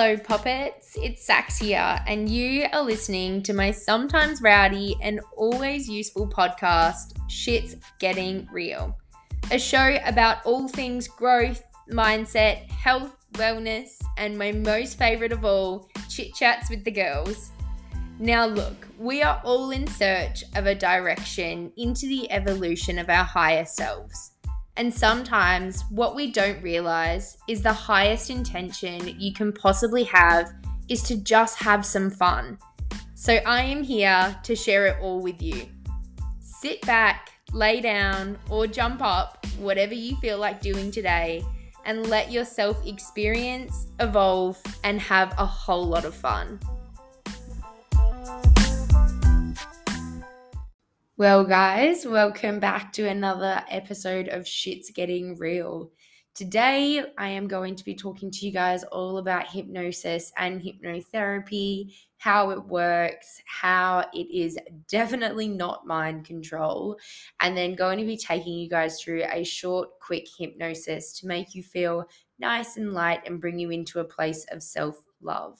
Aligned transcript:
Hello, 0.00 0.16
puppets. 0.16 0.96
It's 1.02 1.26
Sax 1.26 1.58
here, 1.58 1.98
and 2.06 2.28
you 2.28 2.66
are 2.72 2.84
listening 2.84 3.42
to 3.42 3.52
my 3.52 3.72
sometimes 3.72 4.40
rowdy 4.40 4.94
and 5.02 5.20
always 5.36 5.88
useful 5.88 6.28
podcast, 6.28 7.18
Shit's 7.28 7.74
Getting 7.98 8.46
Real. 8.52 8.96
A 9.50 9.58
show 9.58 9.98
about 10.04 10.46
all 10.46 10.68
things 10.68 11.08
growth, 11.08 11.64
mindset, 11.90 12.70
health, 12.70 13.16
wellness, 13.32 14.00
and 14.18 14.38
my 14.38 14.52
most 14.52 14.98
favorite 14.98 15.32
of 15.32 15.44
all, 15.44 15.88
chit 16.08 16.32
chats 16.32 16.70
with 16.70 16.84
the 16.84 16.92
girls. 16.92 17.50
Now, 18.20 18.46
look, 18.46 18.86
we 19.00 19.22
are 19.22 19.42
all 19.44 19.72
in 19.72 19.88
search 19.88 20.44
of 20.54 20.66
a 20.66 20.76
direction 20.76 21.72
into 21.76 22.06
the 22.06 22.30
evolution 22.30 23.00
of 23.00 23.10
our 23.10 23.24
higher 23.24 23.64
selves. 23.64 24.30
And 24.78 24.94
sometimes 24.94 25.82
what 25.90 26.14
we 26.14 26.30
don't 26.30 26.62
realize 26.62 27.36
is 27.48 27.62
the 27.62 27.72
highest 27.72 28.30
intention 28.30 29.20
you 29.20 29.34
can 29.34 29.52
possibly 29.52 30.04
have 30.04 30.52
is 30.88 31.02
to 31.02 31.16
just 31.16 31.58
have 31.58 31.84
some 31.84 32.10
fun. 32.10 32.58
So 33.16 33.34
I 33.44 33.62
am 33.62 33.82
here 33.82 34.38
to 34.44 34.54
share 34.54 34.86
it 34.86 34.98
all 35.02 35.20
with 35.20 35.42
you. 35.42 35.66
Sit 36.38 36.80
back, 36.82 37.32
lay 37.52 37.80
down, 37.80 38.38
or 38.48 38.68
jump 38.68 39.02
up, 39.02 39.44
whatever 39.58 39.94
you 39.94 40.16
feel 40.18 40.38
like 40.38 40.60
doing 40.60 40.92
today, 40.92 41.44
and 41.84 42.06
let 42.06 42.30
yourself 42.30 42.86
experience, 42.86 43.88
evolve, 43.98 44.62
and 44.84 45.00
have 45.00 45.34
a 45.38 45.44
whole 45.44 45.86
lot 45.86 46.04
of 46.04 46.14
fun. 46.14 46.60
Well, 51.18 51.42
guys, 51.42 52.06
welcome 52.06 52.60
back 52.60 52.92
to 52.92 53.08
another 53.08 53.60
episode 53.68 54.28
of 54.28 54.46
Shit's 54.46 54.92
Getting 54.92 55.36
Real. 55.36 55.90
Today, 56.36 57.02
I 57.18 57.28
am 57.30 57.48
going 57.48 57.74
to 57.74 57.84
be 57.84 57.96
talking 57.96 58.30
to 58.30 58.46
you 58.46 58.52
guys 58.52 58.84
all 58.84 59.18
about 59.18 59.50
hypnosis 59.50 60.30
and 60.38 60.62
hypnotherapy, 60.62 61.92
how 62.18 62.50
it 62.50 62.64
works, 62.64 63.42
how 63.46 64.08
it 64.14 64.32
is 64.32 64.56
definitely 64.86 65.48
not 65.48 65.88
mind 65.88 66.24
control, 66.24 66.96
and 67.40 67.56
then 67.56 67.74
going 67.74 67.98
to 67.98 68.06
be 68.06 68.16
taking 68.16 68.56
you 68.56 68.68
guys 68.68 69.02
through 69.02 69.24
a 69.24 69.42
short, 69.42 69.88
quick 70.00 70.28
hypnosis 70.38 71.18
to 71.18 71.26
make 71.26 71.52
you 71.52 71.64
feel 71.64 72.04
nice 72.38 72.76
and 72.76 72.94
light 72.94 73.26
and 73.26 73.40
bring 73.40 73.58
you 73.58 73.70
into 73.70 73.98
a 73.98 74.04
place 74.04 74.46
of 74.52 74.62
self 74.62 75.02
love. 75.20 75.58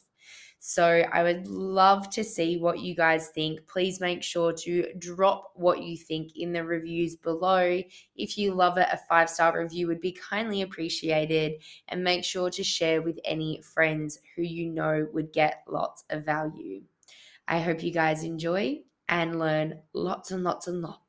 So 0.61 1.05
I 1.13 1.23
would 1.23 1.47
love 1.47 2.11
to 2.11 2.25
see 2.25 2.57
what 2.57 2.81
you 2.81 2.95
guys 2.95 3.29
think. 3.29 3.67
Please 3.69 4.01
make 4.01 4.23
sure 4.23 4.53
to 4.53 4.93
drop 4.99 5.53
what 5.55 5.83
you 5.83 5.97
think 5.97 6.37
in 6.37 6.53
the 6.53 6.65
reviews 6.65 7.17
below. 7.17 7.81
If 8.17 8.37
you 8.37 8.55
love 8.55 8.77
it, 8.77 8.89
a 8.91 8.99
five 9.09 9.31
star 9.31 9.59
review 9.61 9.87
would 9.87 10.01
be 10.01 10.13
kindly 10.13 10.63
appreciated. 10.63 11.63
And 11.89 12.03
make 12.03 12.25
sure 12.25 12.51
to 12.51 12.65
share 12.65 13.03
with 13.03 13.19
any 13.25 13.63
friends 13.63 14.19
who 14.35 14.43
you 14.43 14.71
know 14.71 15.07
would 15.13 15.33
get 15.33 15.63
lots 15.69 16.05
of 16.11 16.25
value. 16.25 16.83
I 17.47 17.61
hope 17.61 17.83
you 17.83 17.93
guys 17.93 18.25
enjoy 18.25 18.81
and 19.09 19.39
learn 19.39 19.81
lots 19.95 20.33
and 20.33 20.45
lots 20.45 20.67
and 20.67 20.83
lots. 20.83 21.08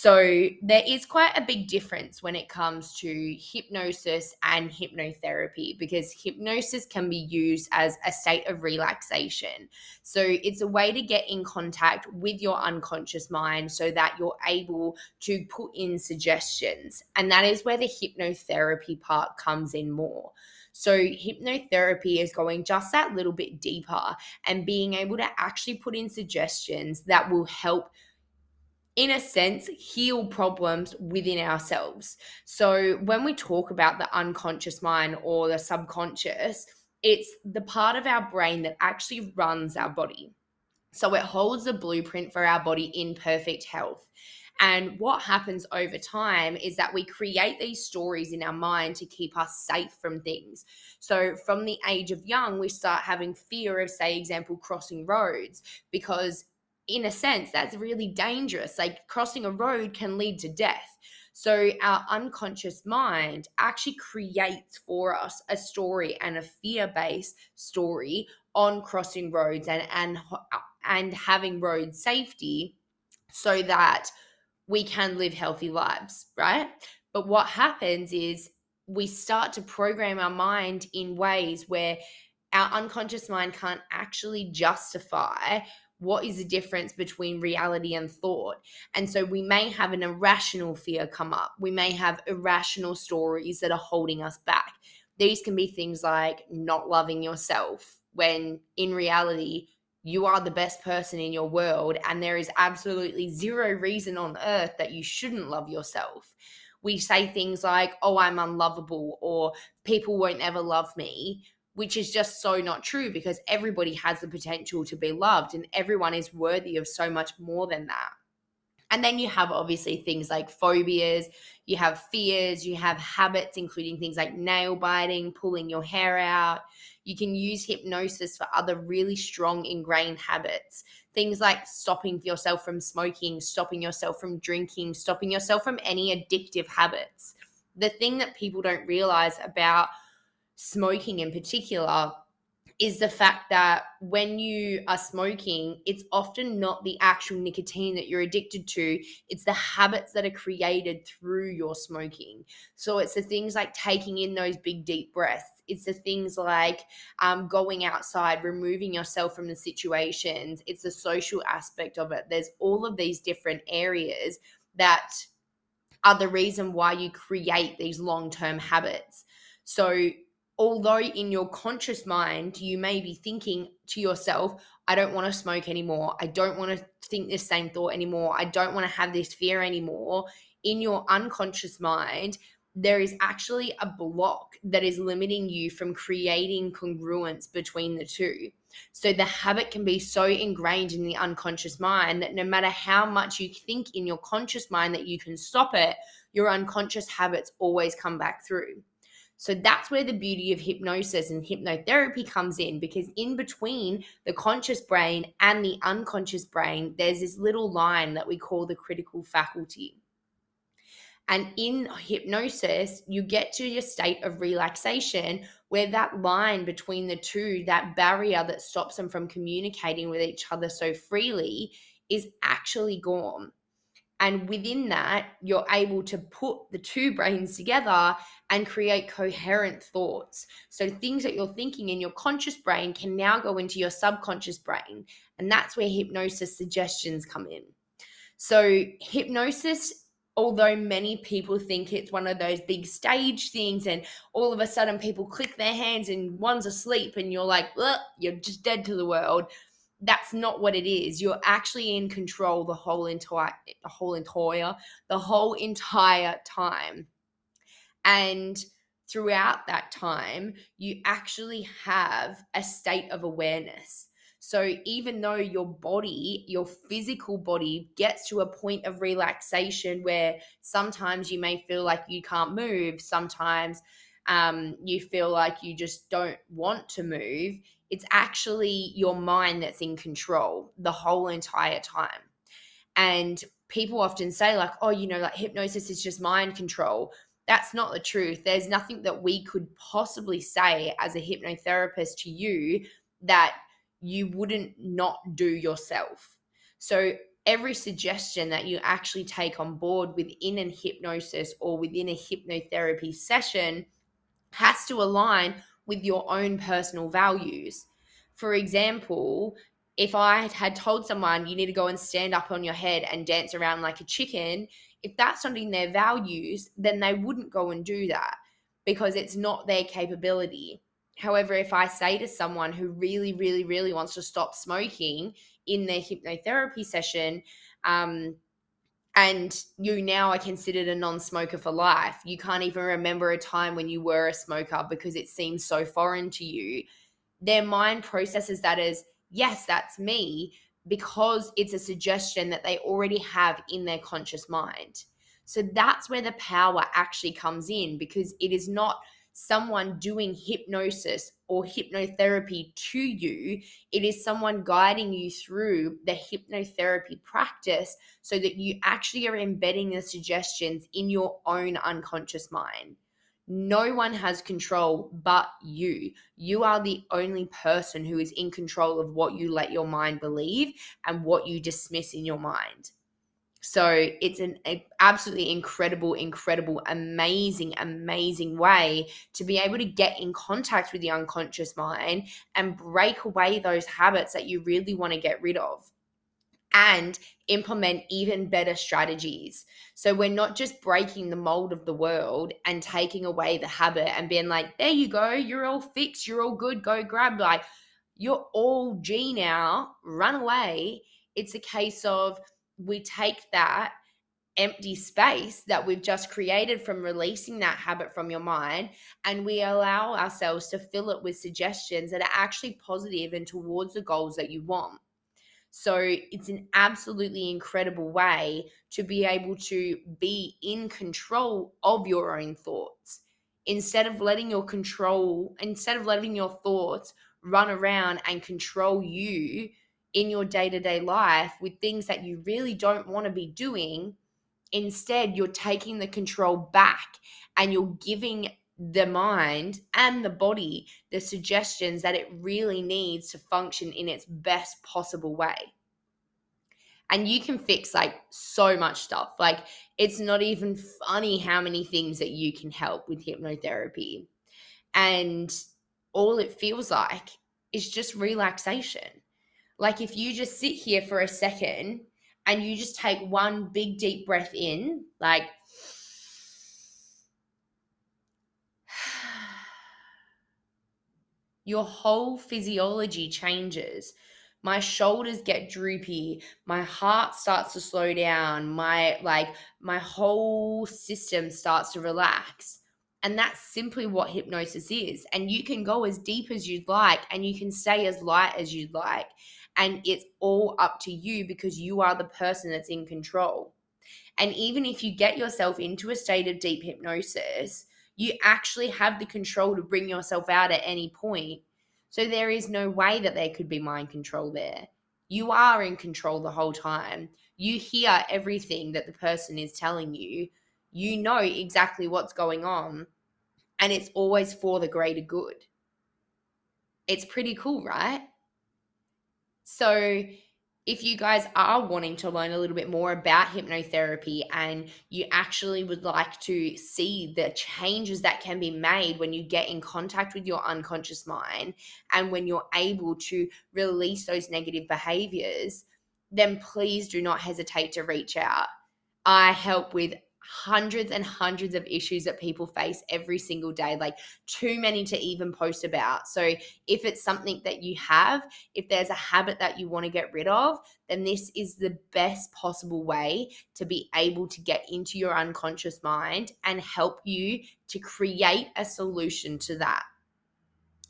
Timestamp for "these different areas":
162.96-164.38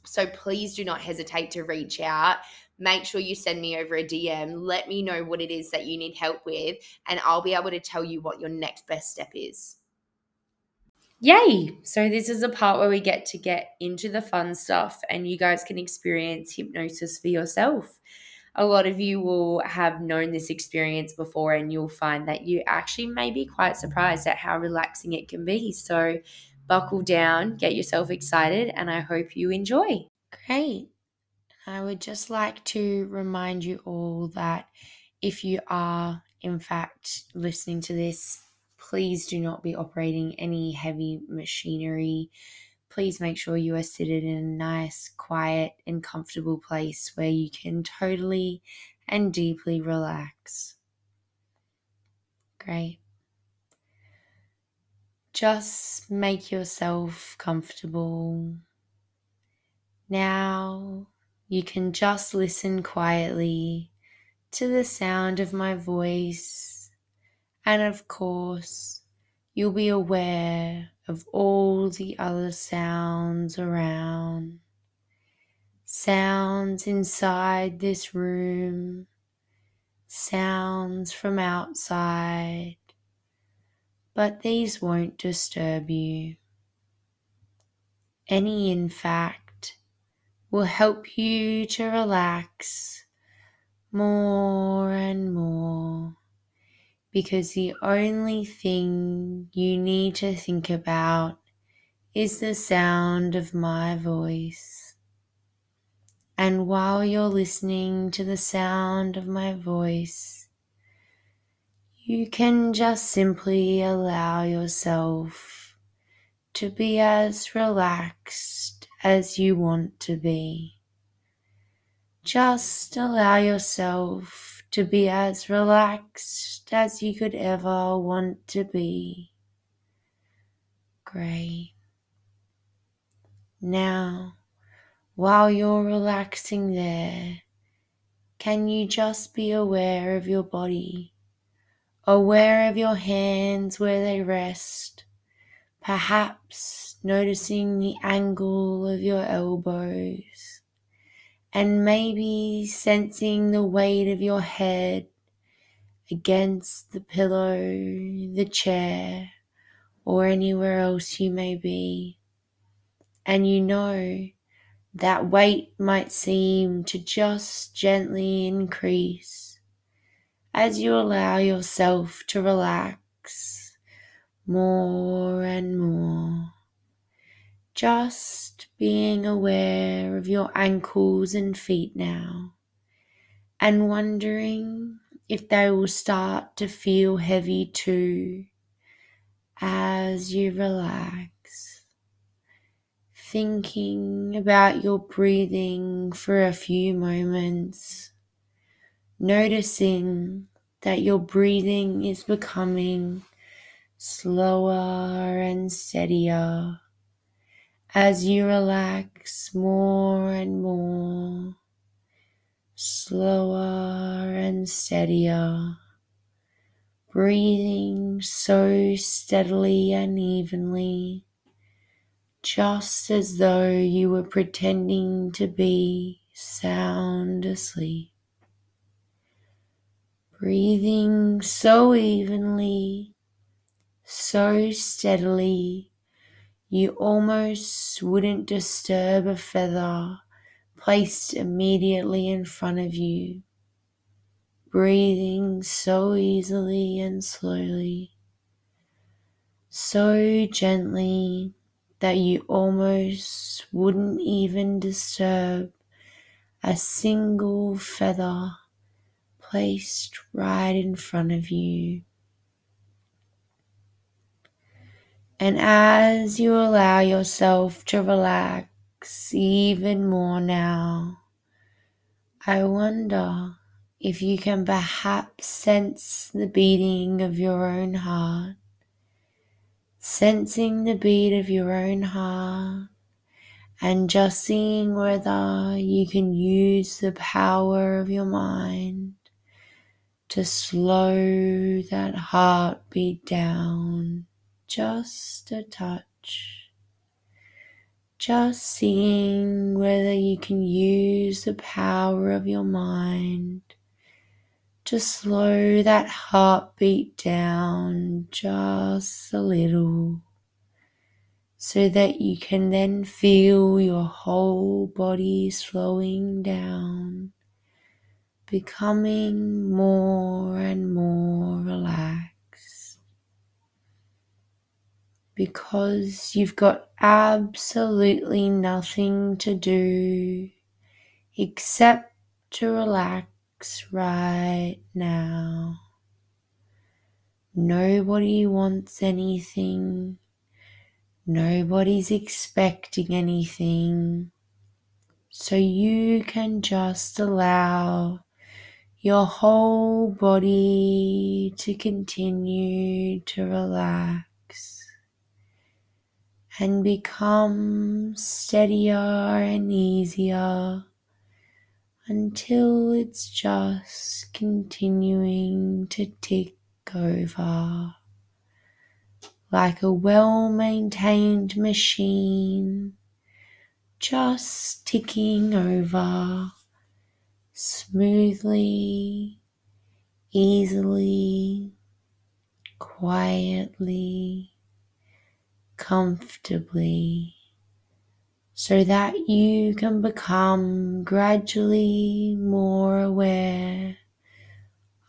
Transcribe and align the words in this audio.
So, 0.04 0.26
please 0.26 0.74
do 0.74 0.84
not 0.84 1.00
hesitate 1.00 1.52
to 1.52 1.62
reach 1.62 2.00
out 2.00 2.38
make 2.78 3.04
sure 3.04 3.20
you 3.20 3.34
send 3.34 3.60
me 3.60 3.76
over 3.76 3.96
a 3.96 4.04
DM. 4.04 4.54
Let 4.56 4.88
me 4.88 5.02
know 5.02 5.24
what 5.24 5.40
it 5.40 5.50
is 5.50 5.70
that 5.70 5.86
you 5.86 5.98
need 5.98 6.16
help 6.16 6.44
with, 6.46 6.76
and 7.06 7.20
I'll 7.24 7.42
be 7.42 7.54
able 7.54 7.70
to 7.70 7.80
tell 7.80 8.04
you 8.04 8.20
what 8.20 8.40
your 8.40 8.48
next 8.48 8.86
best 8.86 9.12
step 9.12 9.30
is. 9.34 9.76
Yay! 11.20 11.76
So, 11.82 12.08
this 12.08 12.28
is 12.28 12.44
a 12.44 12.48
part 12.48 12.78
where 12.78 12.88
we 12.88 13.00
get 13.00 13.26
to 13.26 13.38
get 13.38 13.70
into 13.80 14.08
the 14.08 14.22
fun 14.22 14.54
stuff, 14.54 15.00
and 15.10 15.28
you 15.28 15.36
guys 15.36 15.64
can 15.64 15.76
experience 15.76 16.54
hypnosis 16.54 17.18
for 17.18 17.26
yourself. 17.26 17.98
A 18.54 18.64
lot 18.64 18.86
of 18.86 19.00
you 19.00 19.20
will 19.20 19.60
have 19.64 20.00
known 20.00 20.30
this 20.30 20.48
experience 20.48 21.12
before, 21.14 21.54
and 21.54 21.72
you'll 21.72 21.88
find 21.88 22.28
that 22.28 22.42
you 22.42 22.62
actually 22.68 23.08
may 23.08 23.32
be 23.32 23.46
quite 23.46 23.76
surprised 23.76 24.28
at 24.28 24.36
how 24.36 24.58
relaxing 24.58 25.12
it 25.12 25.28
can 25.28 25.44
be. 25.44 25.72
So, 25.72 26.18
buckle 26.68 27.02
down, 27.02 27.56
get 27.56 27.74
yourself 27.74 28.10
excited, 28.10 28.70
and 28.76 28.88
I 28.88 29.00
hope 29.00 29.34
you 29.34 29.50
enjoy. 29.50 30.06
Great. 30.46 30.88
I 31.68 31.82
would 31.82 32.00
just 32.00 32.30
like 32.30 32.64
to 32.64 33.06
remind 33.10 33.62
you 33.62 33.82
all 33.84 34.28
that 34.28 34.68
if 35.20 35.44
you 35.44 35.60
are, 35.66 36.22
in 36.40 36.58
fact, 36.60 37.24
listening 37.34 37.82
to 37.82 37.92
this, 37.92 38.42
please 38.78 39.26
do 39.26 39.38
not 39.38 39.62
be 39.62 39.76
operating 39.76 40.34
any 40.40 40.72
heavy 40.72 41.20
machinery. 41.28 42.30
Please 42.88 43.20
make 43.20 43.36
sure 43.36 43.58
you 43.58 43.76
are 43.76 43.82
seated 43.82 44.24
in 44.24 44.36
a 44.38 44.40
nice, 44.40 45.10
quiet, 45.14 45.72
and 45.86 46.02
comfortable 46.02 46.56
place 46.56 47.12
where 47.16 47.28
you 47.28 47.50
can 47.50 47.82
totally 47.82 48.62
and 49.06 49.30
deeply 49.30 49.78
relax. 49.78 50.76
Great. 52.58 52.98
Just 55.34 56.10
make 56.10 56.50
yourself 56.50 57.36
comfortable. 57.38 58.54
Now, 60.08 61.08
you 61.48 61.62
can 61.62 61.92
just 61.94 62.34
listen 62.34 62.82
quietly 62.82 63.90
to 64.52 64.68
the 64.68 64.84
sound 64.84 65.40
of 65.40 65.52
my 65.52 65.74
voice, 65.74 66.90
and 67.64 67.80
of 67.80 68.06
course, 68.06 69.00
you'll 69.54 69.72
be 69.72 69.88
aware 69.88 70.90
of 71.08 71.26
all 71.32 71.88
the 71.88 72.18
other 72.18 72.52
sounds 72.52 73.58
around. 73.58 74.60
Sounds 75.86 76.86
inside 76.86 77.80
this 77.80 78.14
room, 78.14 79.06
sounds 80.06 81.12
from 81.12 81.38
outside, 81.38 82.76
but 84.12 84.42
these 84.42 84.82
won't 84.82 85.16
disturb 85.16 85.88
you. 85.88 86.36
Any, 88.28 88.70
in 88.70 88.90
fact, 88.90 89.47
will 90.50 90.64
help 90.64 91.18
you 91.18 91.66
to 91.66 91.84
relax 91.84 93.04
more 93.92 94.92
and 94.92 95.34
more 95.34 96.16
because 97.12 97.52
the 97.52 97.74
only 97.82 98.44
thing 98.44 99.48
you 99.52 99.76
need 99.76 100.14
to 100.14 100.34
think 100.34 100.70
about 100.70 101.38
is 102.14 102.40
the 102.40 102.54
sound 102.54 103.34
of 103.34 103.54
my 103.54 103.96
voice. 103.96 104.94
And 106.36 106.66
while 106.66 107.04
you're 107.04 107.28
listening 107.28 108.10
to 108.12 108.24
the 108.24 108.36
sound 108.36 109.16
of 109.16 109.26
my 109.26 109.54
voice, 109.54 110.48
you 111.96 112.30
can 112.30 112.72
just 112.72 113.06
simply 113.10 113.82
allow 113.82 114.44
yourself 114.44 115.74
to 116.54 116.70
be 116.70 116.98
as 117.00 117.54
relaxed 117.54 118.77
as 119.02 119.38
you 119.38 119.56
want 119.56 120.00
to 120.00 120.16
be. 120.16 120.74
Just 122.24 122.96
allow 122.96 123.36
yourself 123.36 124.62
to 124.70 124.84
be 124.84 125.08
as 125.08 125.48
relaxed 125.48 126.72
as 126.72 127.02
you 127.02 127.14
could 127.14 127.34
ever 127.34 127.96
want 127.96 128.46
to 128.48 128.64
be. 128.64 129.32
Great. 131.04 131.72
Now, 133.60 134.34
while 135.14 135.50
you're 135.50 135.82
relaxing 135.82 136.74
there, 136.74 137.38
can 138.38 138.68
you 138.68 138.86
just 138.86 139.34
be 139.34 139.50
aware 139.50 140.16
of 140.16 140.28
your 140.28 140.44
body, 140.44 141.12
aware 142.04 142.70
of 142.70 142.76
your 142.76 142.94
hands 142.94 143.80
where 143.80 144.04
they 144.04 144.22
rest, 144.22 145.04
perhaps 145.88 146.96
noticing 147.02 147.78
the 147.78 147.94
angle 148.02 148.86
of 148.86 149.00
your 149.00 149.24
elbows 149.24 150.60
and 151.50 151.82
maybe 151.82 152.66
sensing 152.66 153.52
the 153.52 153.62
weight 153.62 154.06
of 154.12 154.20
your 154.20 154.42
head 154.42 155.06
against 156.10 156.92
the 156.92 157.00
pillow, 157.00 157.56
the 157.56 158.46
chair, 158.52 159.30
or 160.04 160.26
anywhere 160.26 160.78
else 160.78 161.18
you 161.18 161.30
may 161.30 161.54
be. 161.54 162.18
And 163.24 163.48
you 163.48 163.62
know 163.62 164.28
that 164.94 165.30
weight 165.30 165.72
might 165.78 166.12
seem 166.12 166.84
to 166.84 166.98
just 166.98 167.74
gently 167.74 168.46
increase 168.46 169.58
as 170.52 170.80
you 170.80 170.94
allow 170.94 171.38
yourself 171.38 172.24
to 172.26 172.42
relax 172.42 173.57
more 174.48 175.44
and 175.44 175.78
more 175.78 176.52
just 177.74 178.66
being 178.76 179.24
aware 179.24 180.16
of 180.16 180.26
your 180.26 180.50
ankles 180.56 181.32
and 181.32 181.56
feet 181.56 181.94
now 181.94 182.52
and 183.60 183.88
wondering 183.88 184.98
if 185.28 185.48
they 185.48 185.70
will 185.70 185.86
start 185.86 186.56
to 186.56 186.66
feel 186.66 187.18
heavy 187.18 187.66
too 187.66 188.44
as 189.60 190.34
you 190.34 190.52
relax. 190.52 191.82
Thinking 193.14 194.34
about 194.36 194.82
your 194.82 194.98
breathing 194.98 196.12
for 196.12 196.44
a 196.44 196.52
few 196.52 196.94
moments, 196.94 198.12
noticing 199.18 200.48
that 200.80 201.02
your 201.02 201.18
breathing 201.18 202.04
is 202.04 202.24
becoming 202.24 203.22
slower 204.00 205.40
and 205.40 205.72
steadier 205.72 206.78
as 207.96 208.24
you 208.24 208.46
relax 208.46 209.52
more 209.52 210.30
and 210.30 210.62
more, 210.62 211.56
slower 212.76 214.32
and 214.32 214.68
steadier, 214.68 215.74
breathing 217.10 218.20
so 218.22 218.94
steadily 218.94 219.92
and 219.92 220.16
evenly, 220.16 221.24
just 222.40 223.10
as 223.10 223.38
though 223.38 223.68
you 223.68 224.10
were 224.10 224.22
pretending 224.22 225.32
to 225.32 225.48
be 225.48 226.22
sound 226.32 227.44
asleep. 227.44 228.12
Breathing 230.38 231.42
so 231.42 231.94
evenly, 231.94 233.16
so 234.08 234.72
steadily 234.72 235.92
you 236.68 236.90
almost 236.92 238.02
wouldn't 238.02 238.46
disturb 238.46 239.26
a 239.26 239.36
feather 239.36 240.20
placed 240.78 241.34
immediately 241.34 242.28
in 242.28 242.44
front 242.44 242.78
of 242.80 242.94
you, 242.94 243.42
breathing 244.70 245.62
so 245.62 246.14
easily 246.14 246.98
and 246.98 247.22
slowly, 247.22 248.12
so 249.70 250.46
gently 250.46 251.54
that 252.00 252.16
you 252.18 252.40
almost 252.48 253.66
wouldn't 253.72 254.20
even 254.20 254.78
disturb 254.78 255.72
a 256.62 256.76
single 256.76 257.76
feather 257.78 258.52
placed 259.38 260.18
right 260.32 260.76
in 260.76 260.96
front 260.96 261.32
of 261.32 261.50
you. 261.50 262.02
And 265.40 265.56
as 265.56 266.40
you 266.40 266.54
allow 266.56 266.98
yourself 266.98 267.84
to 267.86 268.02
relax 268.02 269.32
even 269.32 270.08
more 270.08 270.40
now, 270.40 271.18
I 272.44 272.64
wonder 272.64 273.54
if 274.00 274.20
you 274.20 274.36
can 274.36 274.64
perhaps 274.64 275.46
sense 275.46 276.30
the 276.34 276.48
beating 276.48 277.22
of 277.22 277.38
your 277.38 277.66
own 277.66 277.94
heart, 277.94 278.56
sensing 280.00 280.82
the 280.82 280.96
beat 280.96 281.38
of 281.38 281.48
your 281.48 281.72
own 281.72 282.02
heart, 282.02 282.88
and 283.80 284.10
just 284.10 284.42
seeing 284.42 284.96
whether 284.96 285.76
you 285.78 286.08
can 286.08 286.32
use 286.32 286.98
the 286.98 287.12
power 287.12 288.00
of 288.00 288.10
your 288.10 288.24
mind 288.24 289.14
to 290.30 290.44
slow 290.44 291.80
that 291.82 292.14
heartbeat 292.16 293.24
down 293.24 294.26
just 294.68 295.50
a 295.50 295.62
touch. 295.62 296.70
Just 298.18 298.62
seeing 298.62 299.78
whether 299.78 300.12
you 300.12 300.38
can 300.38 300.60
use 300.60 301.44
the 301.44 301.54
power 301.54 302.30
of 302.32 302.46
your 302.46 302.64
mind 302.64 303.62
to 304.84 305.00
slow 305.00 305.82
that 305.82 306.08
heartbeat 306.08 307.16
down 307.16 308.28
just 308.30 309.32
a 309.32 309.40
little 309.40 310.20
so 311.56 311.88
that 311.88 312.20
you 312.20 312.38
can 312.38 312.70
then 312.70 313.04
feel 313.04 313.80
your 313.80 314.04
whole 314.04 314.86
body 314.86 315.50
slowing 315.50 316.42
down, 316.42 317.32
becoming 318.50 319.70
more 319.70 320.58
and 320.58 320.94
more 320.94 321.60
relaxed 321.62 322.37
because 325.38 326.34
you've 326.34 326.56
got 326.56 326.88
absolutely 327.00 328.50
nothing 328.50 329.36
to 329.36 329.54
do 329.54 330.50
except 331.36 332.12
to 332.50 332.72
relax 332.72 333.86
right 333.92 334.78
now. 334.96 335.78
Nobody 337.54 338.46
wants 338.46 339.00
anything. 339.00 340.18
Nobody's 341.24 342.10
expecting 342.10 343.14
anything. 343.14 344.32
So 345.30 345.54
you 345.54 346.24
can 346.24 346.62
just 346.62 347.20
allow 347.20 348.24
your 348.98 349.24
whole 349.24 350.10
body 350.10 351.54
to 351.58 351.74
continue 351.74 353.20
to 353.20 353.44
relax 353.44 354.27
and 356.60 356.82
become 356.82 358.14
steadier 358.16 358.96
and 358.96 359.72
easier 359.72 360.84
until 362.08 362.92
it's 362.92 363.30
just 363.30 364.32
continuing 364.34 365.86
to 365.86 366.06
tick 366.20 366.56
over 366.94 367.94
like 369.50 369.82
a 369.82 369.92
well 369.92 370.50
maintained 370.50 371.56
machine, 371.56 372.94
just 373.98 374.86
ticking 374.86 375.54
over 375.54 376.50
smoothly, 377.52 379.40
easily, 380.32 381.72
quietly 382.78 384.52
comfortably 385.78 387.34
so 388.52 388.82
that 388.82 389.16
you 389.28 389.72
can 389.72 390.02
become 390.02 391.04
gradually 391.04 392.36
more 392.36 392.98
aware 392.98 393.96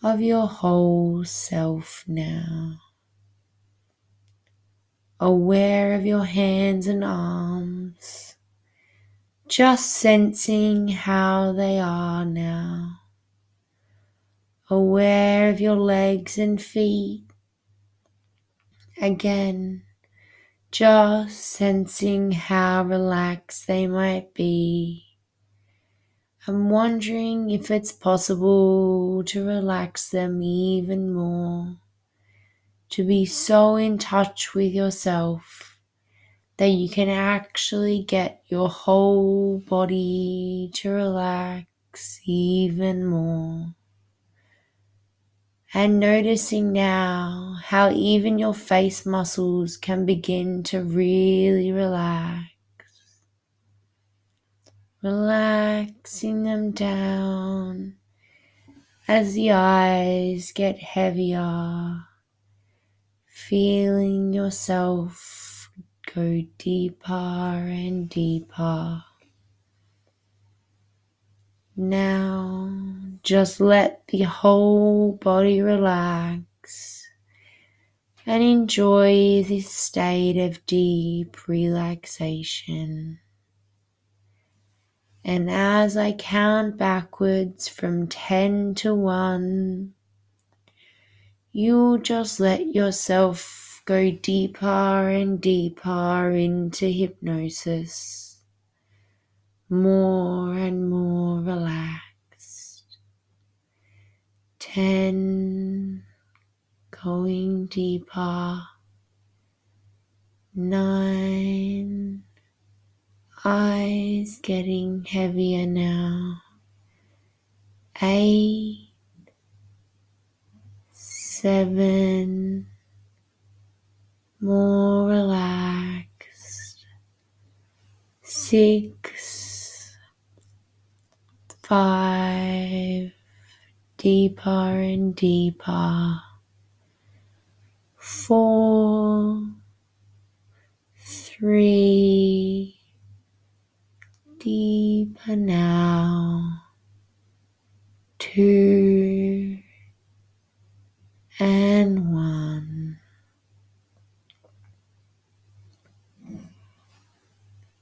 of 0.04 0.22
your 0.22 0.48
whole 0.48 1.26
self 1.26 2.04
now. 2.08 2.76
Aware 5.20 5.96
of 5.96 6.06
your 6.06 6.24
hands 6.24 6.86
and 6.86 7.04
arms, 7.04 8.36
just 9.48 9.92
sensing 9.92 10.88
how 10.90 11.52
they 11.52 11.80
are 11.80 12.24
now. 12.24 13.00
Aware 14.70 15.50
of 15.50 15.60
your 15.60 15.76
legs 15.76 16.38
and 16.38 16.62
feet. 16.62 17.24
Again, 19.02 19.82
just 20.72 21.40
sensing 21.40 22.32
how 22.32 22.84
relaxed 22.84 23.66
they 23.68 23.88
might 23.88 24.34
be. 24.34 25.04
I'm 26.48 26.70
wondering 26.70 27.50
if 27.50 27.72
it's 27.72 27.92
possible 27.92 29.24
to 29.26 29.46
relax 29.46 30.10
them 30.10 30.42
even 30.42 31.14
more, 31.14 31.78
to 32.92 33.04
be 33.04 33.26
so 33.26 33.76
in 33.76 33.98
touch 33.98 34.54
with 34.54 34.74
yourself 34.74 35.78
that 36.58 36.68
you 36.68 36.90
can 36.90 37.10
actually 37.10 38.04
get 38.04 38.44
your 38.48 38.70
whole 38.70 39.60
body 39.60 40.70
to 40.76 40.90
relax 40.92 42.20
even 42.26 43.06
more 43.06 43.76
and 45.74 46.00
noticing 46.00 46.72
now 46.72 47.58
how 47.64 47.92
even 47.92 48.40
your 48.40 48.54
face 48.54 49.06
muscles 49.06 49.78
can 49.78 50.06
begin 50.06 50.64
to 50.64 50.84
really 50.84 51.72
relax. 51.72 52.46
Relaxing 55.04 56.44
them 56.44 56.72
down 56.72 57.96
as 59.08 59.34
the 59.34 59.52
eyes 59.52 60.52
get 60.54 60.78
heavier, 60.80 62.02
feeling 63.28 64.34
yourself 64.34 65.70
go 66.14 66.44
deeper 66.58 67.14
and 67.14 68.10
deeper. 68.10 69.04
Now, 71.82 72.74
just 73.24 73.62
let 73.62 74.06
the 74.10 74.24
whole 74.24 75.14
body 75.14 75.62
relax 75.62 77.08
and 78.26 78.44
enjoy 78.44 79.44
this 79.48 79.72
state 79.72 80.38
of 80.38 80.66
deep 80.66 81.48
relaxation. 81.48 83.20
And 85.24 85.50
as 85.50 85.96
I 85.96 86.12
count 86.12 86.76
backwards 86.76 87.70
from 87.70 88.08
10 88.08 88.76
to 88.76 88.94
1, 88.94 89.94
you'll 91.54 91.98
just 91.98 92.42
let 92.42 92.76
yourself 92.76 93.82
go 93.86 94.12
deeper 94.12 94.66
and 94.66 95.40
deeper 95.40 96.30
into 96.32 96.88
hypnosis 96.88 98.29
more 99.70 100.54
and 100.56 100.90
more 100.90 101.42
relaxed. 101.42 102.98
Ten, 104.58 106.04
going 106.92 107.68
deeper. 107.68 108.62
Nine, 110.56 112.24
eyes 113.46 114.40
getting 114.42 115.06
heavier 115.06 115.68
now. 115.68 116.42
Eight, 118.02 118.90
seven, 120.92 122.68
more 124.42 125.08
relaxed. 125.08 126.86
Six, 128.24 129.39
five, 131.70 133.12
deeper 133.98 134.50
and 134.50 135.16
deeper, 135.16 136.20
four, 137.96 139.44
three, 140.98 142.76
deeper 144.40 145.36
now, 145.36 146.64
two, 148.18 149.60
and 151.40 152.16
one. 152.16 152.69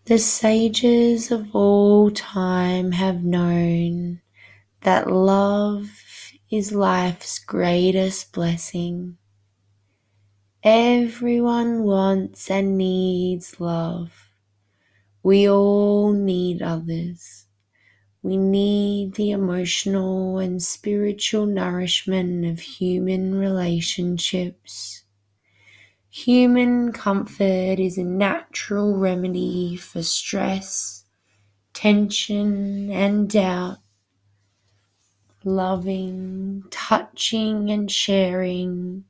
The 0.07 0.17
sages 0.17 1.29
of 1.29 1.53
all 1.55 2.09
time 2.09 2.93
have 2.93 3.23
known 3.23 4.21
that 4.81 5.11
love 5.11 5.89
is 6.49 6.71
life's 6.71 7.39
greatest 7.39 8.31
blessing. 8.33 9.17
Everyone 10.63 11.83
wants 11.83 12.49
and 12.49 12.77
needs 12.77 13.59
love. 13.59 14.31
We 15.23 15.49
all 15.49 16.13
need 16.13 16.61
others. 16.61 17.47
We 18.23 18.37
need 18.37 19.15
the 19.15 19.31
emotional 19.31 20.39
and 20.39 20.63
spiritual 20.63 21.45
nourishment 21.47 22.45
of 22.45 22.61
human 22.61 23.35
relationships. 23.35 25.03
Human 26.25 26.93
comfort 26.93 27.79
is 27.79 27.99
a 27.99 28.03
natural 28.03 28.97
remedy 28.97 29.75
for 29.75 30.01
stress, 30.01 31.05
tension, 31.73 32.91
and 32.91 33.29
doubt. 33.29 33.77
Loving, 35.43 36.63
touching, 36.71 37.69
and 37.69 37.89
sharing 37.89 39.05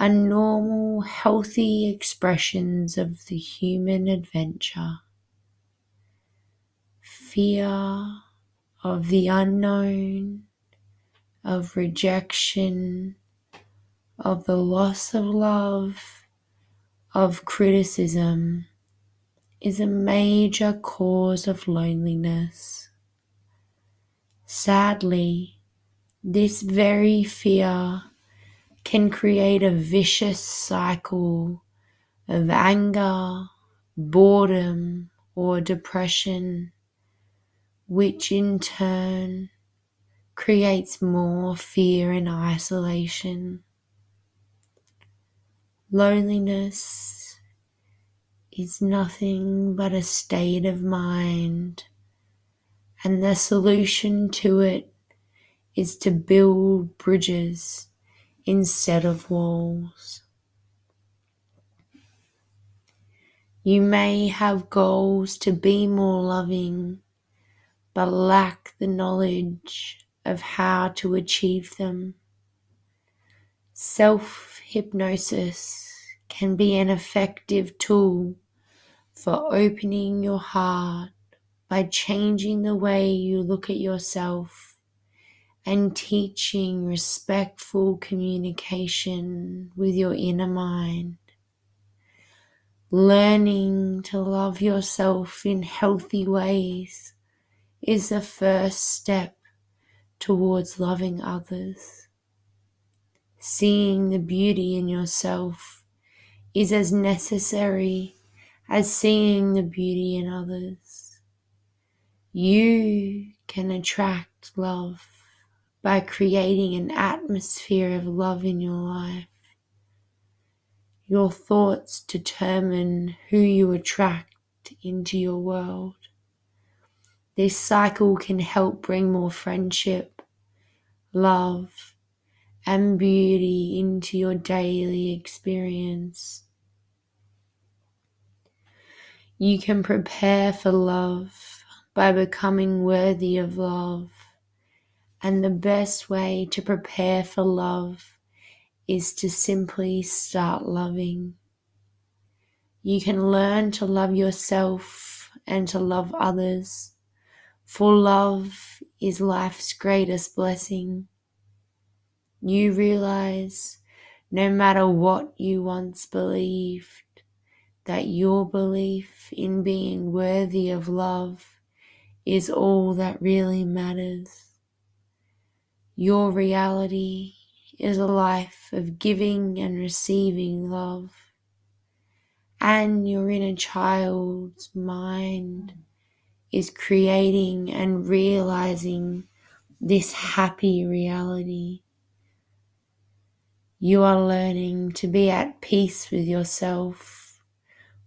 are 0.00 0.08
normal, 0.08 1.02
healthy 1.02 1.90
expressions 1.90 2.96
of 2.96 3.26
the 3.26 3.36
human 3.36 4.08
adventure. 4.08 5.00
Fear 7.02 8.22
of 8.82 9.08
the 9.08 9.28
unknown, 9.28 10.44
of 11.44 11.76
rejection, 11.76 13.16
of 14.18 14.46
the 14.46 14.56
loss 14.56 15.12
of 15.12 15.26
love, 15.26 16.21
of 17.14 17.44
criticism 17.44 18.66
is 19.60 19.80
a 19.80 19.86
major 19.86 20.72
cause 20.72 21.46
of 21.46 21.68
loneliness. 21.68 22.88
Sadly, 24.46 25.58
this 26.24 26.62
very 26.62 27.22
fear 27.24 28.02
can 28.84 29.10
create 29.10 29.62
a 29.62 29.70
vicious 29.70 30.40
cycle 30.40 31.62
of 32.28 32.50
anger, 32.50 33.44
boredom, 33.96 35.10
or 35.34 35.60
depression, 35.60 36.72
which 37.88 38.32
in 38.32 38.58
turn 38.58 39.50
creates 40.34 41.02
more 41.02 41.56
fear 41.56 42.12
and 42.12 42.28
isolation. 42.28 43.62
Loneliness 45.94 47.38
is 48.50 48.80
nothing 48.80 49.76
but 49.76 49.92
a 49.92 50.00
state 50.00 50.64
of 50.64 50.80
mind, 50.80 51.84
and 53.04 53.22
the 53.22 53.34
solution 53.34 54.30
to 54.30 54.60
it 54.60 54.90
is 55.76 55.98
to 55.98 56.10
build 56.10 56.96
bridges 56.96 57.88
instead 58.46 59.04
of 59.04 59.28
walls. 59.28 60.22
You 63.62 63.82
may 63.82 64.28
have 64.28 64.70
goals 64.70 65.36
to 65.40 65.52
be 65.52 65.86
more 65.86 66.22
loving, 66.22 67.00
but 67.92 68.10
lack 68.10 68.72
the 68.78 68.86
knowledge 68.86 70.06
of 70.24 70.40
how 70.40 70.88
to 70.96 71.16
achieve 71.16 71.76
them. 71.76 72.14
Self 73.74 74.60
hypnosis 74.64 75.90
can 76.28 76.56
be 76.56 76.76
an 76.76 76.90
effective 76.90 77.78
tool 77.78 78.34
for 79.14 79.54
opening 79.54 80.22
your 80.22 80.38
heart 80.38 81.10
by 81.68 81.84
changing 81.84 82.62
the 82.62 82.74
way 82.74 83.10
you 83.10 83.40
look 83.40 83.70
at 83.70 83.78
yourself 83.78 84.76
and 85.64 85.96
teaching 85.96 86.84
respectful 86.84 87.96
communication 87.96 89.70
with 89.74 89.94
your 89.94 90.12
inner 90.12 90.46
mind. 90.46 91.16
Learning 92.90 94.02
to 94.02 94.20
love 94.20 94.60
yourself 94.60 95.46
in 95.46 95.62
healthy 95.62 96.26
ways 96.26 97.14
is 97.80 98.10
the 98.10 98.20
first 98.20 98.80
step 98.80 99.34
towards 100.18 100.78
loving 100.78 101.22
others. 101.22 102.01
Seeing 103.44 104.10
the 104.10 104.20
beauty 104.20 104.76
in 104.76 104.86
yourself 104.86 105.82
is 106.54 106.72
as 106.72 106.92
necessary 106.92 108.14
as 108.68 108.94
seeing 108.94 109.54
the 109.54 109.64
beauty 109.64 110.14
in 110.14 110.28
others. 110.28 111.18
You 112.32 113.32
can 113.48 113.72
attract 113.72 114.52
love 114.54 115.04
by 115.82 115.98
creating 115.98 116.76
an 116.76 116.92
atmosphere 116.92 117.96
of 117.96 118.06
love 118.06 118.44
in 118.44 118.60
your 118.60 118.76
life. 118.76 119.26
Your 121.08 121.32
thoughts 121.32 121.98
determine 121.98 123.16
who 123.30 123.38
you 123.38 123.72
attract 123.72 124.72
into 124.84 125.18
your 125.18 125.38
world. 125.38 125.96
This 127.36 127.56
cycle 127.56 128.14
can 128.14 128.38
help 128.38 128.82
bring 128.82 129.10
more 129.10 129.32
friendship, 129.32 130.22
love, 131.12 131.91
and 132.66 132.98
beauty 132.98 133.78
into 133.78 134.18
your 134.18 134.34
daily 134.34 135.12
experience. 135.12 136.44
You 139.38 139.58
can 139.58 139.82
prepare 139.82 140.52
for 140.52 140.70
love 140.70 141.64
by 141.94 142.12
becoming 142.12 142.84
worthy 142.84 143.38
of 143.38 143.58
love 143.58 144.10
and 145.22 145.44
the 145.44 145.50
best 145.50 146.10
way 146.10 146.48
to 146.50 146.60
prepare 146.60 147.22
for 147.22 147.44
love 147.44 148.18
is 148.88 149.12
to 149.14 149.30
simply 149.30 150.02
start 150.02 150.66
loving. 150.66 151.34
You 152.82 153.00
can 153.00 153.30
learn 153.30 153.70
to 153.72 153.86
love 153.86 154.14
yourself 154.14 155.30
and 155.46 155.68
to 155.68 155.78
love 155.78 156.12
others, 156.14 156.92
for 157.64 157.94
love 157.94 158.80
is 159.00 159.20
life's 159.20 159.72
greatest 159.72 160.34
blessing. 160.34 161.06
You 162.44 162.72
realize 162.72 163.78
no 164.32 164.50
matter 164.50 164.88
what 164.88 165.32
you 165.38 165.62
once 165.62 166.06
believed, 166.06 167.22
that 167.84 168.08
your 168.08 168.48
belief 168.48 169.32
in 169.32 169.62
being 169.62 170.10
worthy 170.10 170.70
of 170.70 170.88
love 170.88 171.60
is 172.26 172.50
all 172.50 172.94
that 172.94 173.22
really 173.22 173.64
matters. 173.64 174.46
Your 175.94 176.32
reality 176.32 177.34
is 177.78 177.98
a 177.98 178.06
life 178.06 178.70
of 178.72 178.98
giving 178.98 179.60
and 179.60 179.78
receiving 179.78 180.68
love. 180.68 181.12
And 182.60 183.08
your 183.08 183.30
inner 183.30 183.54
child's 183.54 184.70
mind 184.74 185.74
is 186.50 186.70
creating 186.70 187.72
and 187.72 188.08
realizing 188.08 189.28
this 189.80 190.12
happy 190.12 190.84
reality. 190.84 191.82
You 193.84 194.04
are 194.04 194.24
learning 194.24 194.92
to 194.92 195.08
be 195.08 195.28
at 195.28 195.60
peace 195.60 196.12
with 196.12 196.24
yourself, 196.24 197.40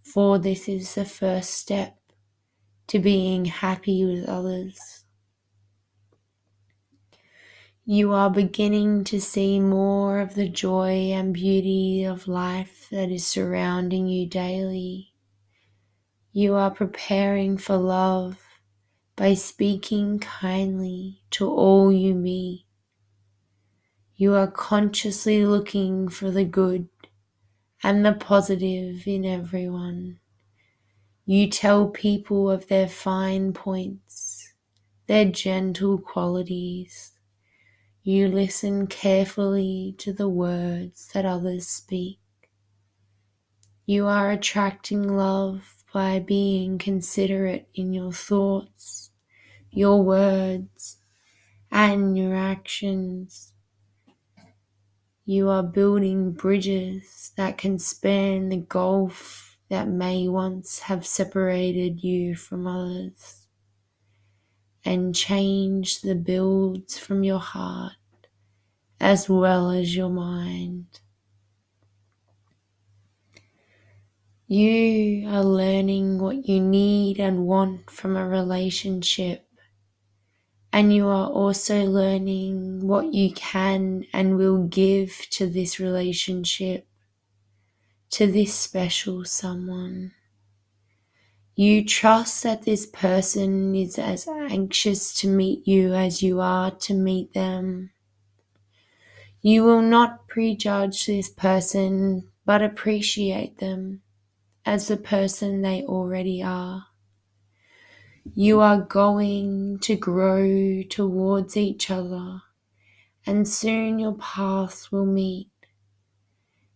for 0.00 0.38
this 0.38 0.70
is 0.70 0.94
the 0.94 1.04
first 1.04 1.50
step 1.50 1.98
to 2.86 2.98
being 2.98 3.44
happy 3.44 4.02
with 4.06 4.26
others. 4.26 5.04
You 7.84 8.14
are 8.14 8.30
beginning 8.30 9.04
to 9.04 9.20
see 9.20 9.60
more 9.60 10.20
of 10.20 10.34
the 10.34 10.48
joy 10.48 11.12
and 11.12 11.34
beauty 11.34 12.04
of 12.04 12.26
life 12.26 12.86
that 12.90 13.10
is 13.10 13.26
surrounding 13.26 14.06
you 14.06 14.26
daily. 14.26 15.12
You 16.32 16.54
are 16.54 16.70
preparing 16.70 17.58
for 17.58 17.76
love 17.76 18.38
by 19.14 19.34
speaking 19.34 20.20
kindly 20.20 21.20
to 21.32 21.50
all 21.50 21.92
you 21.92 22.14
meet. 22.14 22.65
You 24.16 24.34
are 24.34 24.46
consciously 24.46 25.44
looking 25.44 26.08
for 26.08 26.30
the 26.30 26.44
good 26.44 26.88
and 27.82 28.04
the 28.04 28.12
positive 28.12 29.06
in 29.06 29.24
everyone. 29.24 30.20
You 31.24 31.48
tell 31.48 31.88
people 31.88 32.50
of 32.50 32.68
their 32.68 32.88
fine 32.88 33.52
points, 33.52 34.52
their 35.06 35.26
gentle 35.26 35.98
qualities 35.98 37.12
you 38.08 38.28
listen 38.28 38.86
carefully 38.86 39.92
to 39.98 40.12
the 40.12 40.28
words 40.28 41.08
that 41.12 41.24
others 41.24 41.66
speak. 41.66 42.20
You 43.84 44.06
are 44.06 44.30
attracting 44.30 45.16
love 45.16 45.82
by 45.92 46.20
being 46.20 46.78
considerate 46.78 47.68
in 47.74 47.92
your 47.92 48.12
thoughts, 48.12 49.10
your 49.72 50.04
words, 50.04 50.98
and 51.68 52.16
your 52.16 52.36
actions. 52.36 53.54
You 55.28 55.48
are 55.48 55.64
building 55.64 56.30
bridges 56.32 57.32
that 57.36 57.58
can 57.58 57.80
span 57.80 58.48
the 58.48 58.58
gulf 58.58 59.58
that 59.68 59.88
may 59.88 60.28
once 60.28 60.78
have 60.78 61.04
separated 61.04 62.04
you 62.04 62.36
from 62.36 62.68
others 62.68 63.48
and 64.84 65.12
change 65.16 66.00
the 66.02 66.14
builds 66.14 66.96
from 66.96 67.24
your 67.24 67.40
heart 67.40 67.94
as 69.00 69.28
well 69.28 69.72
as 69.72 69.96
your 69.96 70.10
mind. 70.10 71.00
You 74.46 75.28
are 75.28 75.42
learning 75.42 76.20
what 76.20 76.48
you 76.48 76.60
need 76.60 77.18
and 77.18 77.48
want 77.48 77.90
from 77.90 78.16
a 78.16 78.28
relationship 78.28 79.45
and 80.76 80.92
you 80.92 81.08
are 81.08 81.30
also 81.30 81.86
learning 81.86 82.86
what 82.86 83.14
you 83.14 83.32
can 83.32 84.04
and 84.12 84.36
will 84.36 84.66
give 84.66 85.26
to 85.30 85.46
this 85.46 85.80
relationship, 85.80 86.86
to 88.10 88.30
this 88.30 88.54
special 88.54 89.24
someone. 89.24 90.12
You 91.54 91.82
trust 91.82 92.42
that 92.42 92.64
this 92.64 92.84
person 92.84 93.74
is 93.74 93.98
as 93.98 94.28
anxious 94.28 95.18
to 95.20 95.28
meet 95.28 95.66
you 95.66 95.94
as 95.94 96.22
you 96.22 96.42
are 96.42 96.70
to 96.70 96.92
meet 96.92 97.32
them. 97.32 97.92
You 99.40 99.64
will 99.64 99.80
not 99.80 100.28
prejudge 100.28 101.06
this 101.06 101.30
person, 101.30 102.28
but 102.44 102.60
appreciate 102.60 103.60
them 103.60 104.02
as 104.66 104.88
the 104.88 104.98
person 104.98 105.62
they 105.62 105.84
already 105.84 106.42
are. 106.42 106.88
You 108.34 108.60
are 108.60 108.80
going 108.80 109.78
to 109.80 109.94
grow 109.94 110.82
towards 110.82 111.56
each 111.56 111.90
other, 111.90 112.42
and 113.24 113.46
soon 113.46 113.98
your 113.98 114.14
paths 114.14 114.90
will 114.90 115.06
meet. 115.06 115.50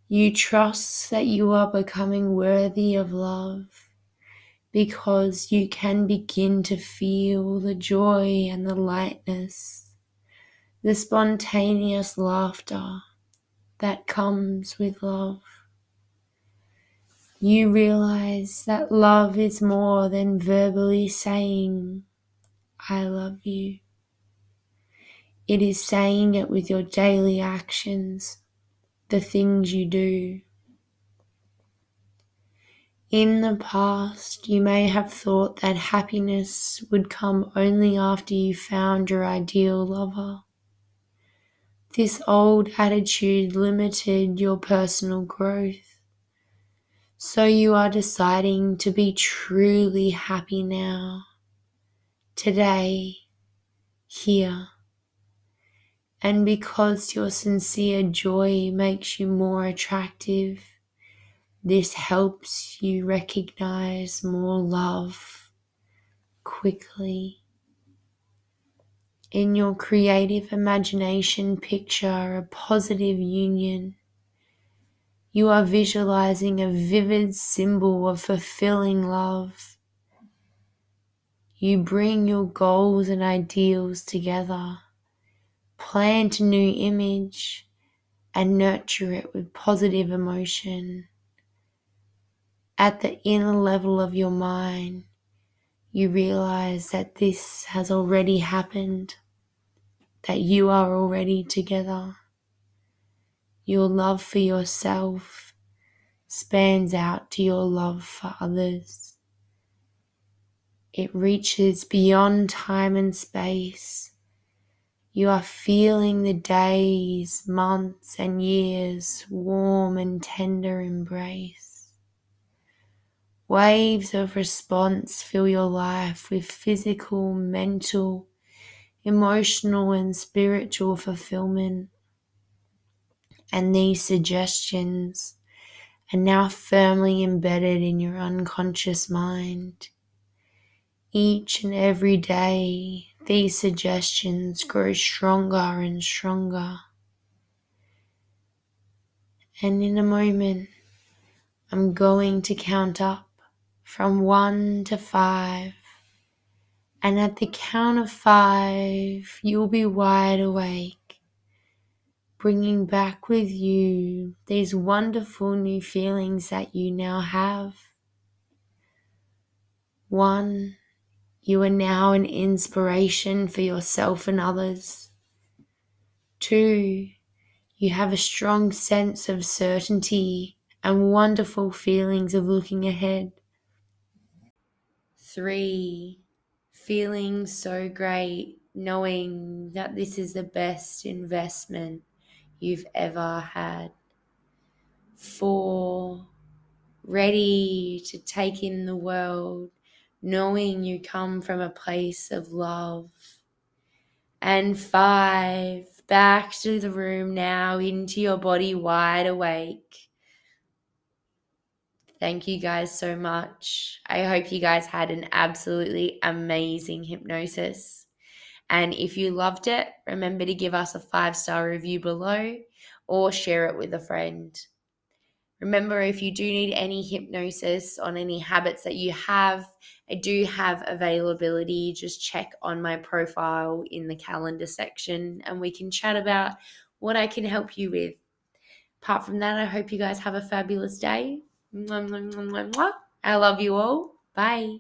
You 0.09 0.33
trust 0.33 1.11
that 1.11 1.27
you 1.27 1.51
are 1.53 1.71
becoming 1.71 2.35
worthy 2.35 2.95
of 2.95 3.13
love 3.13 3.89
because 4.71 5.51
you 5.51 5.69
can 5.69 6.07
begin 6.07 6.63
to 6.65 6.77
feel 6.77 7.59
the 7.59 7.75
joy 7.75 8.49
and 8.51 8.67
the 8.67 8.77
lightness, 8.77 9.91
the 10.83 10.95
spontaneous 10.95 12.17
laughter 12.17 13.01
that 13.79 14.07
comes 14.07 14.79
with 14.79 15.03
love 15.03 15.43
you 17.41 17.71
realize 17.71 18.65
that 18.67 18.93
love 18.93 19.39
is 19.39 19.63
more 19.63 20.11
than 20.11 20.39
verbally 20.39 21.09
saying, 21.09 22.05
I 22.89 23.05
love 23.05 23.39
you. 23.45 23.79
It 25.49 25.63
is 25.63 25.83
saying 25.83 26.35
it 26.35 26.51
with 26.51 26.69
your 26.69 26.83
daily 26.83 27.41
actions, 27.41 28.39
the 29.09 29.21
things 29.21 29.73
you 29.73 29.87
do. 29.87 30.43
In 33.11 33.41
the 33.41 33.57
past, 33.57 34.47
you 34.47 34.61
may 34.61 34.87
have 34.87 35.13
thought 35.13 35.61
that 35.63 35.77
happiness 35.77 36.85
would 36.91 37.11
come 37.11 37.51
only 37.57 37.97
after 37.97 38.35
you 38.35 38.55
found 38.55 39.11
your 39.11 39.25
ideal 39.25 39.85
lover. 39.85 40.43
This 41.97 42.23
old 42.29 42.69
attitude 42.79 43.57
limited 43.57 44.39
your 44.39 44.59
personal 44.59 45.23
growth. 45.23 45.90
So 47.23 47.45
you 47.45 47.75
are 47.75 47.91
deciding 47.91 48.79
to 48.79 48.91
be 48.91 49.13
truly 49.13 50.09
happy 50.09 50.63
now, 50.63 51.25
today, 52.35 53.15
here. 54.07 54.69
And 56.23 56.47
because 56.47 57.15
your 57.15 57.29
sincere 57.29 58.05
joy 58.05 58.71
makes 58.73 59.21
you 59.21 59.27
more 59.27 59.67
attractive, 59.67 60.65
this 61.63 61.93
helps 61.93 62.81
you 62.81 63.05
recognize 63.05 64.25
more 64.25 64.59
love 64.59 65.51
quickly. 66.43 67.43
In 69.31 69.55
your 69.55 69.75
creative 69.75 70.55
imagination, 70.55 71.59
picture 71.59 72.39
a 72.39 72.47
positive 72.51 73.19
union 73.19 73.97
you 75.33 75.49
are 75.49 75.65
visualizing 75.65 76.61
a 76.61 76.69
vivid 76.69 77.35
symbol 77.35 78.09
of 78.09 78.21
fulfilling 78.21 79.07
love. 79.07 79.77
You 81.57 81.79
bring 81.83 82.27
your 82.27 82.47
goals 82.47 83.09
and 83.09 83.23
ideals 83.23 84.03
together, 84.03 84.79
plant 85.79 86.41
a 86.41 86.45
new 86.45 86.75
image, 86.77 87.69
and 88.35 88.59
nurture 88.59 89.13
it 89.13 89.33
with 89.35 89.53
positive 89.53 90.11
emotion. 90.11 91.07
At 92.77 93.01
the 93.01 93.23
inner 93.23 93.55
level 93.55 94.01
of 94.01 94.15
your 94.15 94.31
mind, 94.31 95.05
you 95.93 96.09
realize 96.09 96.91
that 96.91 97.17
this 97.17 97.65
has 97.67 97.91
already 97.91 98.39
happened, 98.39 99.17
that 100.27 100.41
you 100.41 100.71
are 100.71 100.97
already 100.97 101.45
together. 101.45 102.17
Your 103.65 103.89
love 103.89 104.23
for 104.23 104.39
yourself 104.39 105.55
spans 106.27 106.95
out 106.95 107.31
to 107.33 107.43
your 107.43 107.65
love 107.65 108.05
for 108.05 108.35
others. 108.41 109.17
It 110.93 111.15
reaches 111.15 111.85
beyond 111.85 112.51
time 112.51 112.97
and 112.97 113.15
space. 113.15 114.13
You 115.13 115.29
are 115.29 115.43
feeling 115.43 116.23
the 116.23 116.33
days, 116.33 117.45
months, 117.47 118.17
and 118.19 118.43
years 118.43 119.27
warm 119.29 119.99
and 119.99 120.23
tender 120.23 120.81
embrace. 120.81 121.89
Waves 123.49 124.15
of 124.15 124.37
response 124.37 125.23
fill 125.23 125.49
your 125.49 125.69
life 125.69 126.31
with 126.31 126.51
physical, 126.51 127.35
mental, 127.35 128.29
emotional, 129.03 129.93
and 129.93 130.15
spiritual 130.15 130.97
fulfillment 130.97 131.89
and 133.53 133.75
these 133.75 134.03
suggestions 134.03 135.37
are 136.13 136.19
now 136.19 136.49
firmly 136.49 137.23
embedded 137.23 137.83
in 137.83 138.01
your 138.01 138.17
unconscious 138.17 139.09
mind. 139.09 139.89
Each 141.13 141.65
and 141.65 141.75
every 141.75 142.17
day, 142.17 143.07
these 143.27 143.59
suggestions 143.59 144.65
grow 144.65 144.93
stronger 144.93 145.57
and 145.57 146.03
stronger. 146.03 146.79
And 149.63 149.83
in 149.83 149.99
a 149.99 150.03
moment, 150.03 150.69
I'm 151.73 151.93
going 151.93 152.43
to 152.43 152.55
count 152.55 153.01
up 153.01 153.29
from 153.83 154.21
one 154.21 154.85
to 154.85 154.97
five. 154.97 155.75
And 157.03 157.19
at 157.19 157.37
the 157.37 157.49
count 157.53 157.99
of 157.99 158.11
five, 158.11 159.41
you'll 159.43 159.69
be 159.69 159.87
wide 159.87 160.41
awake 160.41 161.00
bringing 162.41 162.87
back 162.87 163.29
with 163.29 163.51
you 163.51 164.35
these 164.47 164.75
wonderful 164.75 165.55
new 165.55 165.79
feelings 165.79 166.49
that 166.49 166.75
you 166.75 166.91
now 166.91 167.21
have. 167.21 167.75
One, 170.09 170.79
you 171.43 171.63
are 171.63 171.69
now 171.69 172.13
an 172.13 172.25
inspiration 172.25 173.47
for 173.47 173.61
yourself 173.61 174.27
and 174.27 174.41
others. 174.41 175.11
Two, 176.39 177.11
you 177.77 177.91
have 177.91 178.11
a 178.11 178.17
strong 178.17 178.73
sense 178.73 179.29
of 179.29 179.45
certainty 179.45 180.57
and 180.83 181.13
wonderful 181.13 181.71
feelings 181.71 182.33
of 182.33 182.47
looking 182.47 182.87
ahead. 182.87 183.33
Three, 185.19 186.23
feeling 186.73 187.47
so 187.47 187.91
great 187.91 188.63
knowing 188.75 189.73
that 189.73 189.95
this 189.95 190.19
is 190.19 190.33
the 190.33 190.43
best 190.43 191.05
investment 191.05 192.03
you've 192.61 192.85
ever 192.95 193.41
had. 193.41 193.91
Four, 195.17 196.27
ready 197.03 198.03
to 198.07 198.19
take 198.19 198.63
in 198.63 198.87
the 198.87 198.97
world, 198.97 199.71
knowing 200.23 200.85
you 200.85 201.01
come 201.01 201.43
from 201.43 201.61
a 201.61 201.71
place 201.71 202.31
of 202.31 202.53
love. 202.53 203.11
And 204.43 204.79
five, 204.79 205.87
back 206.07 206.53
to 206.63 206.81
the 206.81 206.91
room 206.91 207.35
now, 207.35 207.79
into 207.79 208.21
your 208.21 208.39
body, 208.39 208.75
wide 208.75 209.27
awake. 209.27 210.09
Thank 212.19 212.47
you 212.47 212.61
guys 212.61 212.97
so 212.97 213.17
much. 213.17 214.01
I 214.07 214.25
hope 214.25 214.53
you 214.53 214.61
guys 214.61 214.87
had 214.87 215.11
an 215.11 215.27
absolutely 215.33 216.19
amazing 216.23 217.05
hypnosis. 217.05 218.07
And 218.71 218.95
if 218.95 219.17
you 219.17 219.33
loved 219.33 219.67
it, 219.67 219.89
remember 220.07 220.47
to 220.47 220.55
give 220.55 220.75
us 220.75 220.95
a 220.95 221.01
five 221.01 221.37
star 221.37 221.69
review 221.69 222.01
below 222.01 222.57
or 223.09 223.33
share 223.33 223.67
it 223.67 223.77
with 223.77 223.93
a 223.95 223.99
friend. 223.99 224.59
Remember, 225.61 226.01
if 226.01 226.23
you 226.23 226.33
do 226.33 226.45
need 226.45 226.73
any 226.73 227.03
hypnosis 227.03 227.99
on 227.99 228.17
any 228.17 228.39
habits 228.39 228.83
that 228.85 228.95
you 228.95 229.13
have, 229.13 229.67
I 230.09 230.15
do 230.15 230.45
have 230.45 230.85
availability. 230.87 231.93
Just 231.93 232.23
check 232.25 232.53
on 232.63 232.81
my 232.81 232.97
profile 232.97 233.85
in 233.91 234.09
the 234.09 234.17
calendar 234.17 234.67
section 234.67 235.43
and 235.45 235.61
we 235.61 235.71
can 235.71 235.91
chat 235.91 236.17
about 236.17 236.53
what 237.01 237.17
I 237.17 237.27
can 237.27 237.45
help 237.45 237.77
you 237.77 237.91
with. 237.91 238.15
Apart 239.03 239.25
from 239.27 239.41
that, 239.41 239.59
I 239.59 239.65
hope 239.65 239.93
you 239.93 239.99
guys 239.99 240.19
have 240.21 240.35
a 240.35 240.41
fabulous 240.41 240.99
day 240.99 241.41
I 243.23 243.37
love 243.37 243.61
you 243.61 243.75
all. 243.75 244.15
Bye. 244.35 244.79